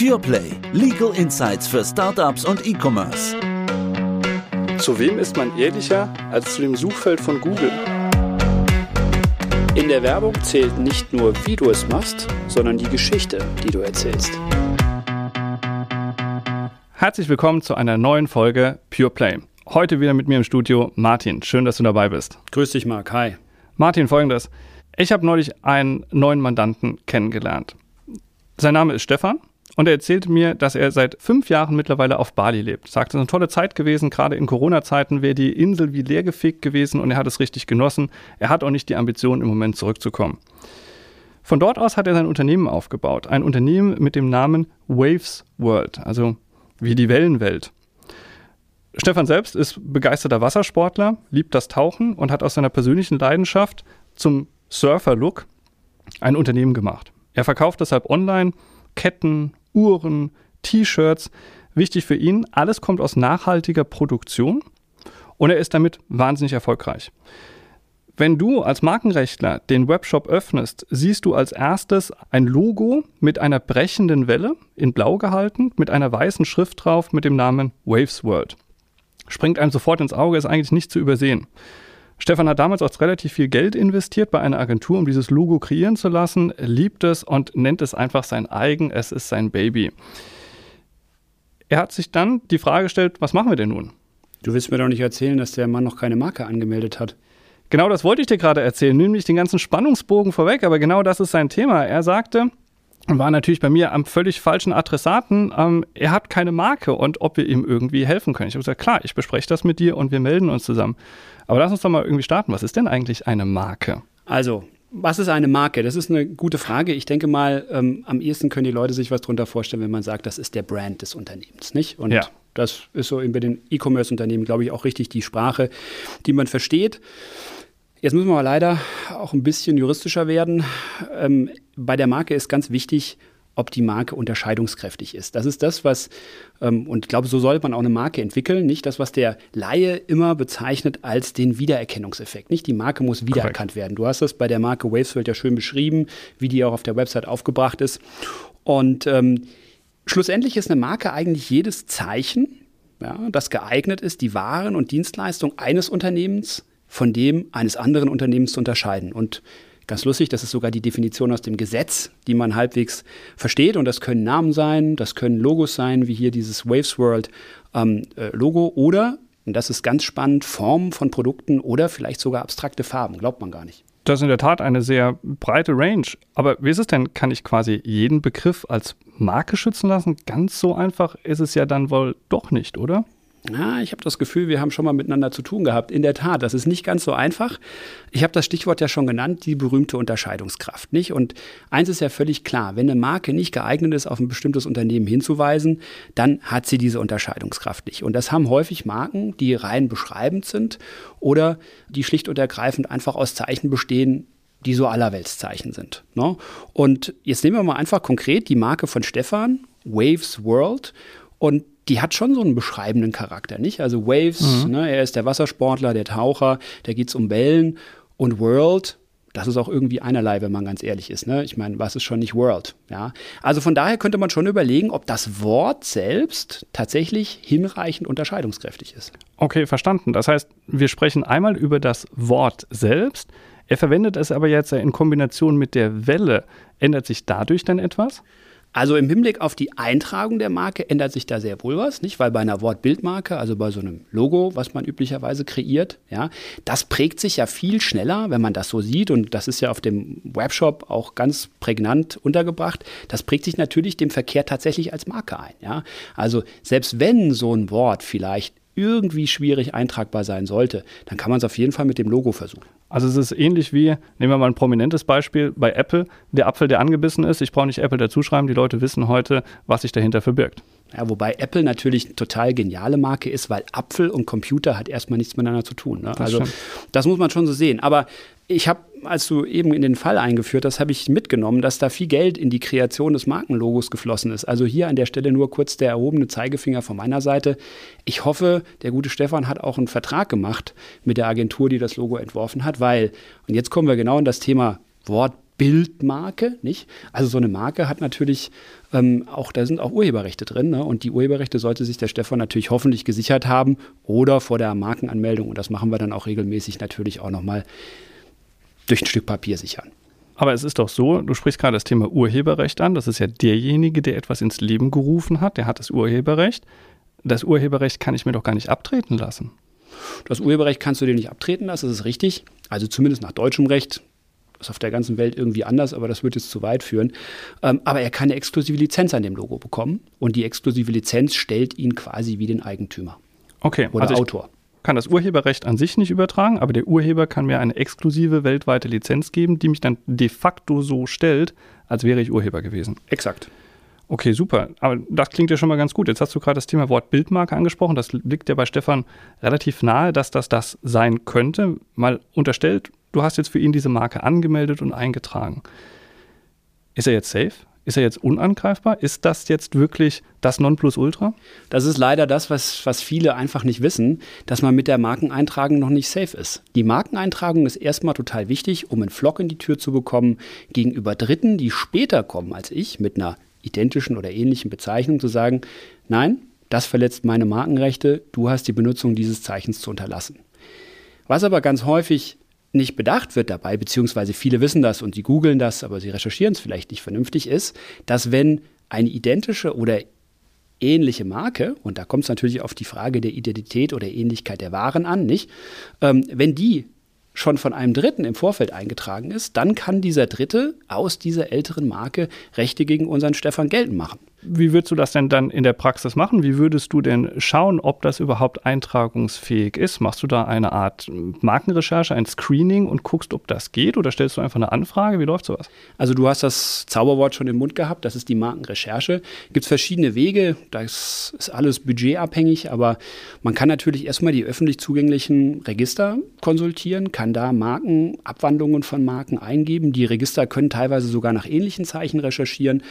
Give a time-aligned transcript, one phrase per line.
[0.00, 0.52] PurePlay.
[0.72, 3.36] Legal Insights für Startups und E-Commerce.
[4.78, 7.70] Zu wem ist man ehrlicher als zu dem Suchfeld von Google?
[9.74, 13.80] In der Werbung zählt nicht nur, wie du es machst, sondern die Geschichte, die du
[13.80, 14.32] erzählst.
[16.94, 19.40] Herzlich willkommen zu einer neuen Folge PurePlay.
[19.68, 21.42] Heute wieder mit mir im Studio Martin.
[21.42, 22.38] Schön, dass du dabei bist.
[22.52, 23.12] Grüß dich, Marc.
[23.12, 23.36] Hi.
[23.76, 24.48] Martin, folgendes.
[24.96, 27.76] Ich habe neulich einen neuen Mandanten kennengelernt.
[28.56, 29.40] Sein Name ist Stefan
[29.80, 32.88] und er erzählt mir, dass er seit fünf Jahren mittlerweile auf Bali lebt.
[32.88, 36.60] Sagt, es ist eine tolle Zeit gewesen, gerade in Corona-Zeiten wäre die Insel wie leergefegt
[36.60, 38.10] gewesen und er hat es richtig genossen.
[38.38, 40.36] Er hat auch nicht die Ambition, im Moment zurückzukommen.
[41.42, 43.28] Von dort aus hat er sein Unternehmen aufgebaut.
[43.28, 46.36] Ein Unternehmen mit dem Namen Waves World, also
[46.78, 47.72] wie die Wellenwelt.
[48.98, 54.46] Stefan selbst ist begeisterter Wassersportler, liebt das Tauchen und hat aus seiner persönlichen Leidenschaft zum
[54.68, 55.46] Surfer-Look
[56.20, 57.14] ein Unternehmen gemacht.
[57.32, 58.52] Er verkauft deshalb online
[58.94, 61.30] Ketten, Uhren, T-Shirts.
[61.74, 64.62] Wichtig für ihn, alles kommt aus nachhaltiger Produktion
[65.36, 67.12] und er ist damit wahnsinnig erfolgreich.
[68.16, 73.60] Wenn du als Markenrechtler den Webshop öffnest, siehst du als erstes ein Logo mit einer
[73.60, 78.58] brechenden Welle in blau gehalten, mit einer weißen Schrift drauf mit dem Namen Waves World.
[79.26, 81.46] Springt einem sofort ins Auge, ist eigentlich nicht zu übersehen.
[82.20, 85.96] Stefan hat damals auch relativ viel Geld investiert bei einer Agentur, um dieses Logo kreieren
[85.96, 89.90] zu lassen, liebt es und nennt es einfach sein eigen, es ist sein Baby.
[91.70, 93.92] Er hat sich dann die Frage gestellt, was machen wir denn nun?
[94.42, 97.16] Du willst mir doch nicht erzählen, dass der Mann noch keine Marke angemeldet hat.
[97.70, 101.20] Genau das wollte ich dir gerade erzählen, nämlich den ganzen Spannungsbogen vorweg, aber genau das
[101.20, 101.84] ist sein Thema.
[101.86, 102.50] Er sagte,
[103.06, 105.52] war natürlich bei mir am völlig falschen Adressaten.
[105.56, 108.48] Ähm, er hat keine Marke und ob wir ihm irgendwie helfen können.
[108.48, 110.96] Ich habe gesagt, klar, ich bespreche das mit dir und wir melden uns zusammen.
[111.46, 112.52] Aber lass uns doch mal irgendwie starten.
[112.52, 114.02] Was ist denn eigentlich eine Marke?
[114.26, 115.82] Also, was ist eine Marke?
[115.82, 116.92] Das ist eine gute Frage.
[116.92, 120.02] Ich denke mal, ähm, am ehesten können die Leute sich was darunter vorstellen, wenn man
[120.02, 121.98] sagt, das ist der Brand des Unternehmens, nicht?
[121.98, 122.26] Und ja.
[122.54, 125.70] das ist so bei den E-Commerce-Unternehmen, glaube ich, auch richtig die Sprache,
[126.26, 127.00] die man versteht.
[128.02, 128.78] Jetzt müssen wir aber leider
[129.10, 130.64] auch ein bisschen juristischer werden.
[131.14, 133.18] Ähm, bei der Marke ist ganz wichtig,
[133.56, 135.34] ob die Marke unterscheidungskräftig ist.
[135.34, 136.08] Das ist das, was,
[136.62, 139.36] ähm, und ich glaube, so sollte man auch eine Marke entwickeln, nicht das, was der
[139.52, 142.48] Laie immer bezeichnet als den Wiedererkennungseffekt.
[142.48, 143.76] Nicht die Marke muss wiedererkannt Correct.
[143.76, 143.96] werden.
[143.96, 146.06] Du hast das bei der Marke Wavesworld ja schön beschrieben,
[146.38, 148.00] wie die auch auf der Website aufgebracht ist.
[148.64, 149.42] Und ähm,
[150.06, 152.60] schlussendlich ist eine Marke eigentlich jedes Zeichen,
[153.02, 158.52] ja, das geeignet ist, die Waren und Dienstleistungen eines Unternehmens von dem eines anderen Unternehmens
[158.52, 159.12] zu unterscheiden.
[159.12, 159.42] Und
[159.86, 163.02] Ganz lustig, das ist sogar die Definition aus dem Gesetz, die man halbwegs
[163.36, 163.76] versteht.
[163.76, 167.28] Und das können Namen sein, das können Logos sein, wie hier dieses Waves World
[167.74, 172.42] ähm, äh, Logo oder, und das ist ganz spannend, Formen von Produkten oder vielleicht sogar
[172.42, 173.18] abstrakte Farben.
[173.18, 173.82] Glaubt man gar nicht.
[174.04, 176.06] Das ist in der Tat eine sehr breite Range.
[176.36, 177.12] Aber wie ist es denn?
[177.12, 180.18] Kann ich quasi jeden Begriff als Marke schützen lassen?
[180.24, 183.04] Ganz so einfach ist es ja dann wohl doch nicht, oder?
[183.48, 185.90] Ja, ich habe das Gefühl, wir haben schon mal miteinander zu tun gehabt.
[185.90, 187.58] In der Tat, das ist nicht ganz so einfach.
[188.10, 191.12] Ich habe das Stichwort ja schon genannt, die berühmte Unterscheidungskraft, nicht?
[191.12, 191.32] Und
[191.70, 195.06] eins ist ja völlig klar, wenn eine Marke nicht geeignet ist, auf ein bestimmtes Unternehmen
[195.06, 195.80] hinzuweisen,
[196.14, 198.02] dann hat sie diese Unterscheidungskraft nicht.
[198.02, 200.78] Und das haben häufig Marken, die rein beschreibend sind
[201.18, 201.58] oder
[201.88, 204.26] die schlicht und ergreifend einfach aus Zeichen bestehen,
[204.66, 206.04] die so allerweltszeichen sind.
[206.14, 206.36] Ne?
[206.74, 210.92] Und jetzt nehmen wir mal einfach konkret die Marke von Stefan, Waves World.
[211.38, 213.80] Und die hat schon so einen beschreibenden Charakter, nicht?
[213.80, 214.70] Also Waves, mhm.
[214.70, 217.78] ne, er ist der Wassersportler, der Taucher, da geht es um Wellen
[218.16, 218.98] und World,
[219.32, 221.26] das ist auch irgendwie einerlei, wenn man ganz ehrlich ist.
[221.26, 221.44] Ne?
[221.44, 222.74] Ich meine, was ist schon nicht World?
[222.88, 223.12] Ja?
[223.42, 229.12] Also von daher könnte man schon überlegen, ob das Wort selbst tatsächlich hinreichend unterscheidungskräftig ist.
[229.36, 230.12] Okay, verstanden.
[230.12, 233.30] Das heißt, wir sprechen einmal über das Wort selbst.
[233.68, 236.44] Er verwendet es aber jetzt in Kombination mit der Welle.
[236.80, 238.22] Ändert sich dadurch dann etwas?
[238.72, 242.20] Also im Hinblick auf die Eintragung der Marke ändert sich da sehr wohl was, nicht?
[242.20, 246.30] Weil bei einer Wortbildmarke, also bei so einem Logo, was man üblicherweise kreiert, ja,
[246.64, 249.10] das prägt sich ja viel schneller, wenn man das so sieht.
[249.10, 252.84] Und das ist ja auf dem Webshop auch ganz prägnant untergebracht.
[253.08, 255.82] Das prägt sich natürlich dem Verkehr tatsächlich als Marke ein, ja.
[256.14, 261.38] Also selbst wenn so ein Wort vielleicht irgendwie schwierig eintragbar sein sollte, dann kann man
[261.38, 262.79] es auf jeden Fall mit dem Logo versuchen.
[262.90, 266.68] Also es ist ähnlich wie, nehmen wir mal ein prominentes Beispiel, bei Apple, der Apfel,
[266.68, 267.40] der angebissen ist.
[267.40, 270.62] Ich brauche nicht Apple dazuschreiben, die Leute wissen heute, was sich dahinter verbirgt.
[270.96, 275.18] Ja, wobei Apple natürlich eine total geniale Marke ist, weil Apfel und Computer hat erstmal
[275.18, 276.00] nichts miteinander zu tun.
[276.00, 276.08] Ne?
[276.08, 276.54] Das also stimmt.
[276.90, 277.78] das muss man schon so sehen.
[277.78, 278.06] Aber
[278.50, 281.88] ich habe, als du eben in den Fall eingeführt hast, habe ich mitgenommen, dass da
[281.88, 284.44] viel Geld in die Kreation des Markenlogos geflossen ist.
[284.44, 287.56] Also hier an der Stelle nur kurz der erhobene Zeigefinger von meiner Seite.
[288.04, 290.74] Ich hoffe, der gute Stefan hat auch einen Vertrag gemacht
[291.04, 293.12] mit der Agentur, die das Logo entworfen hat, weil,
[293.46, 296.88] und jetzt kommen wir genau in das Thema Wort Bildmarke, nicht?
[297.12, 298.50] Also so eine Marke hat natürlich
[298.94, 300.82] ähm, auch, da sind auch Urheberrechte drin, ne?
[300.82, 305.50] Und die Urheberrechte sollte sich der Stefan natürlich hoffentlich gesichert haben oder vor der Markenanmeldung.
[305.50, 307.64] Und das machen wir dann auch regelmäßig natürlich auch nochmal
[308.90, 309.92] durch ein Stück Papier sichern.
[310.34, 312.94] Aber es ist doch so, du sprichst gerade das Thema Urheberrecht an.
[312.94, 316.64] Das ist ja derjenige, der etwas ins Leben gerufen hat, der hat das Urheberrecht.
[317.24, 319.50] Das Urheberrecht kann ich mir doch gar nicht abtreten lassen.
[320.26, 322.44] Das Urheberrecht kannst du dir nicht abtreten lassen, das ist richtig.
[322.70, 324.02] Also zumindest nach deutschem Recht.
[324.58, 327.12] Das ist auf der ganzen Welt irgendwie anders, aber das wird jetzt zu weit führen.
[327.62, 331.34] Ähm, aber er kann eine exklusive Lizenz an dem Logo bekommen und die exklusive Lizenz
[331.34, 333.18] stellt ihn quasi wie den Eigentümer.
[333.60, 334.48] Okay, oder also Autor
[334.82, 338.88] kann das Urheberrecht an sich nicht übertragen, aber der Urheber kann mir eine exklusive weltweite
[338.88, 341.54] Lizenz geben, die mich dann de facto so stellt,
[341.86, 342.96] als wäre ich Urheber gewesen.
[343.08, 343.50] Exakt.
[344.08, 344.70] Okay, super.
[344.80, 346.08] Aber das klingt ja schon mal ganz gut.
[346.08, 347.94] Jetzt hast du gerade das Thema Wort Bildmarke angesprochen.
[347.94, 349.04] Das liegt ja bei Stefan
[349.40, 351.76] relativ nahe, dass das das sein könnte.
[351.94, 355.62] Mal unterstellt, du hast jetzt für ihn diese Marke angemeldet und eingetragen.
[356.96, 357.52] Ist er jetzt safe?
[357.90, 359.02] Ist er jetzt unangreifbar?
[359.02, 361.34] Ist das jetzt wirklich das Nonplusultra?
[361.70, 365.80] Das ist leider das, was, was viele einfach nicht wissen, dass man mit der Markeneintragung
[365.80, 366.62] noch nicht safe ist.
[366.76, 370.38] Die Markeneintragung ist erstmal total wichtig, um einen Flock in die Tür zu bekommen,
[370.72, 375.62] gegenüber Dritten, die später kommen als ich, mit einer identischen oder ähnlichen Bezeichnung, zu sagen,
[376.06, 376.38] nein,
[376.68, 380.38] das verletzt meine Markenrechte, du hast die Benutzung dieses Zeichens zu unterlassen.
[381.26, 382.38] Was aber ganz häufig
[382.72, 386.52] nicht bedacht wird dabei, beziehungsweise viele wissen das und sie googeln das, aber sie recherchieren
[386.52, 390.00] es vielleicht nicht vernünftig, ist, dass wenn eine identische oder
[390.80, 394.72] ähnliche Marke, und da kommt es natürlich auf die Frage der Identität oder Ähnlichkeit der
[394.72, 395.50] Waren an, nicht?
[396.00, 396.86] Ähm, wenn die
[397.34, 401.86] schon von einem Dritten im Vorfeld eingetragen ist, dann kann dieser Dritte aus dieser älteren
[401.86, 404.18] Marke Rechte gegen unseren Stefan geltend machen.
[404.42, 406.42] Wie würdest du das denn dann in der Praxis machen?
[406.42, 410.00] Wie würdest du denn schauen, ob das überhaupt eintragungsfähig ist?
[410.00, 411.10] Machst du da eine Art
[411.42, 415.18] Markenrecherche, ein Screening und guckst, ob das geht oder stellst du einfach eine Anfrage?
[415.18, 415.68] Wie läuft sowas?
[415.98, 419.20] Also du hast das Zauberwort schon im Mund gehabt, das ist die Markenrecherche.
[419.52, 422.96] Gibt es verschiedene Wege, das ist alles budgetabhängig, aber
[423.42, 429.92] man kann natürlich erstmal die öffentlich zugänglichen Register konsultieren, kann da Markenabwandlungen von Marken eingeben.
[429.92, 432.82] Die Register können teilweise sogar nach ähnlichen Zeichen recherchieren,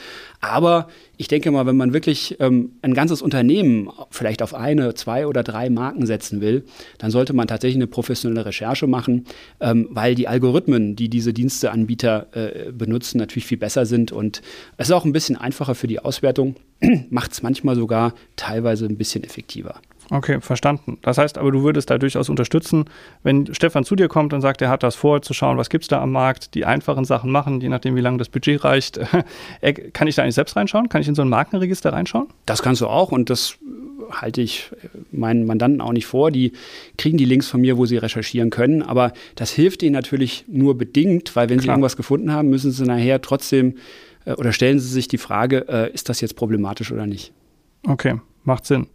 [0.42, 5.28] aber ich denke mal, wenn man wirklich ähm, ein ganzes Unternehmen vielleicht auf eine, zwei
[5.28, 6.66] oder drei Marken setzen will,
[6.98, 9.26] dann sollte man tatsächlich eine professionelle Recherche machen,
[9.60, 14.42] ähm, weil die Algorithmen, die diese Diensteanbieter äh, benutzen, natürlich viel besser sind und
[14.78, 16.56] es ist auch ein bisschen einfacher für die Auswertung,
[17.10, 19.82] macht es manchmal sogar teilweise ein bisschen effektiver.
[20.12, 20.98] Okay, verstanden.
[21.04, 22.86] Das heißt aber, du würdest da durchaus unterstützen,
[23.22, 25.84] wenn Stefan zu dir kommt und sagt, er hat das vor, zu schauen, was gibt
[25.84, 29.00] es da am Markt, die einfachen Sachen machen, je nachdem, wie lange das Budget reicht.
[29.94, 30.90] Kann ich da eigentlich selbst reinschauen?
[30.90, 32.28] Kann ich in so ein Markenregister reinschauen?
[32.48, 33.58] Das kannst du auch und das
[34.12, 34.72] halte ich
[35.12, 36.32] meinen Mandanten auch nicht vor.
[36.32, 36.54] Die
[36.98, 38.82] kriegen die Links von mir, wo sie recherchieren können.
[38.82, 41.64] Aber das hilft ihnen natürlich nur bedingt, weil wenn Klar.
[41.64, 43.76] sie irgendwas gefunden haben, müssen sie nachher trotzdem
[44.26, 47.32] äh, oder stellen sie sich die Frage, äh, ist das jetzt problematisch oder nicht?
[47.84, 48.88] Okay, macht Sinn.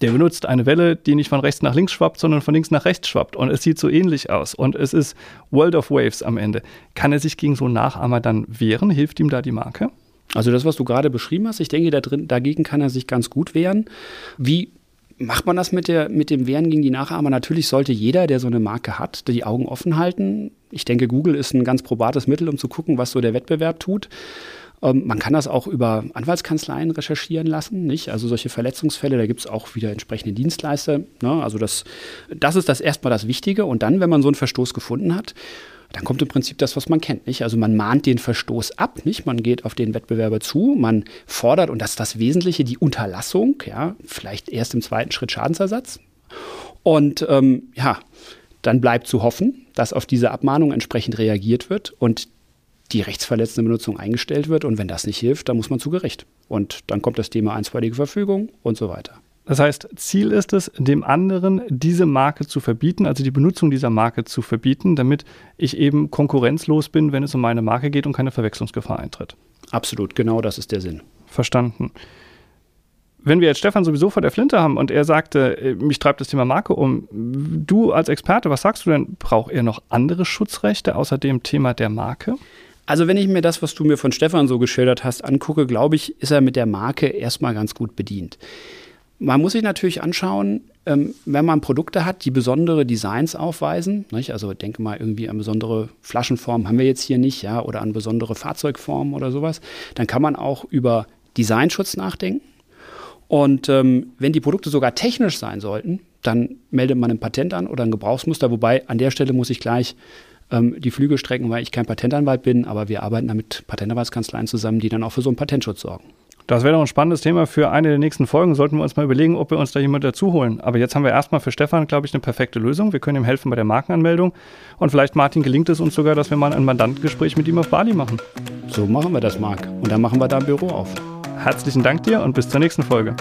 [0.00, 2.84] der benutzt eine Welle, die nicht von rechts nach links schwappt, sondern von links nach
[2.84, 3.36] rechts schwappt.
[3.36, 4.54] Und es sieht so ähnlich aus.
[4.54, 5.16] Und es ist
[5.50, 6.62] World of Waves am Ende.
[6.94, 8.90] Kann er sich gegen so einen Nachahmer dann wehren?
[8.90, 9.90] Hilft ihm da die Marke?
[10.34, 13.06] Also das, was du gerade beschrieben hast, ich denke, da drin, dagegen kann er sich
[13.06, 13.84] ganz gut wehren.
[14.38, 14.70] Wie
[15.18, 17.30] macht man das mit, der, mit dem Wehren gegen die Nachahmer?
[17.30, 20.50] Natürlich sollte jeder, der so eine Marke hat, die Augen offen halten.
[20.70, 23.80] Ich denke, Google ist ein ganz probates Mittel, um zu gucken, was so der Wettbewerb
[23.80, 24.08] tut.
[24.84, 28.10] Ähm, man kann das auch über Anwaltskanzleien recherchieren lassen, nicht?
[28.10, 30.98] Also solche Verletzungsfälle, da gibt es auch wieder entsprechende Dienstleister.
[31.22, 31.42] Ne?
[31.42, 31.84] Also das,
[32.34, 33.64] das ist das erstmal das Wichtige.
[33.64, 35.34] Und dann, wenn man so einen Verstoß gefunden hat,
[35.92, 37.42] dann kommt im Prinzip das, was man kennt, nicht?
[37.42, 39.26] Also man mahnt den Verstoß ab, nicht?
[39.26, 43.62] Man geht auf den Wettbewerber zu, man fordert, und das ist das Wesentliche, die Unterlassung,
[43.64, 46.00] ja, vielleicht erst im zweiten Schritt Schadensersatz.
[46.82, 48.00] Und ähm, ja,
[48.62, 52.28] dann bleibt zu hoffen, dass auf diese Abmahnung entsprechend reagiert wird und
[52.92, 54.64] die rechtsverletzende Benutzung eingestellt wird.
[54.64, 56.26] Und wenn das nicht hilft, dann muss man zu Gericht.
[56.48, 59.20] Und dann kommt das Thema einstweilige Verfügung und so weiter.
[59.46, 63.90] Das heißt, Ziel ist es, dem anderen diese Marke zu verbieten, also die Benutzung dieser
[63.90, 65.24] Marke zu verbieten, damit
[65.58, 69.36] ich eben konkurrenzlos bin, wenn es um meine Marke geht und keine Verwechslungsgefahr eintritt.
[69.70, 71.02] Absolut, genau das ist der Sinn.
[71.26, 71.90] Verstanden.
[73.18, 76.20] Wenn wir jetzt Stefan sowieso vor der Flinte haben und er sagte, äh, mich treibt
[76.20, 79.16] das Thema Marke um, du als Experte, was sagst du denn?
[79.18, 82.36] Braucht er noch andere Schutzrechte außer dem Thema der Marke?
[82.86, 85.96] Also wenn ich mir das, was du mir von Stefan so geschildert hast, angucke, glaube
[85.96, 88.38] ich, ist er mit der Marke erstmal ganz gut bedient.
[89.18, 94.52] Man muss sich natürlich anschauen, ähm, wenn man Produkte hat, die besondere Designs aufweisen, also
[94.52, 98.34] denke mal irgendwie an besondere Flaschenformen haben wir jetzt hier nicht, ja, oder an besondere
[98.34, 99.60] Fahrzeugformen oder sowas,
[99.94, 101.06] dann kann man auch über
[101.38, 102.42] Designschutz nachdenken.
[103.28, 107.66] Und ähm, wenn die Produkte sogar technisch sein sollten, dann meldet man ein Patent an
[107.66, 109.96] oder ein Gebrauchsmuster, wobei an der Stelle muss ich gleich
[110.50, 114.46] ähm, die Flüge strecken, weil ich kein Patentanwalt bin, aber wir arbeiten da mit Patentanwaltskanzleien
[114.46, 116.04] zusammen, die dann auch für so einen Patentschutz sorgen.
[116.46, 118.54] Das wäre doch ein spannendes Thema für eine der nächsten Folgen.
[118.54, 120.60] Sollten wir uns mal überlegen, ob wir uns da jemand dazu holen.
[120.60, 122.92] Aber jetzt haben wir erstmal für Stefan, glaube ich, eine perfekte Lösung.
[122.92, 124.34] Wir können ihm helfen bei der Markenanmeldung.
[124.78, 127.68] Und vielleicht, Martin, gelingt es uns sogar, dass wir mal ein Mandantengespräch mit ihm auf
[127.68, 128.18] Bali machen.
[128.66, 129.66] So machen wir das, Marc.
[129.80, 130.94] Und dann machen wir da ein Büro auf.
[131.38, 133.16] Herzlichen Dank dir und bis zur nächsten Folge.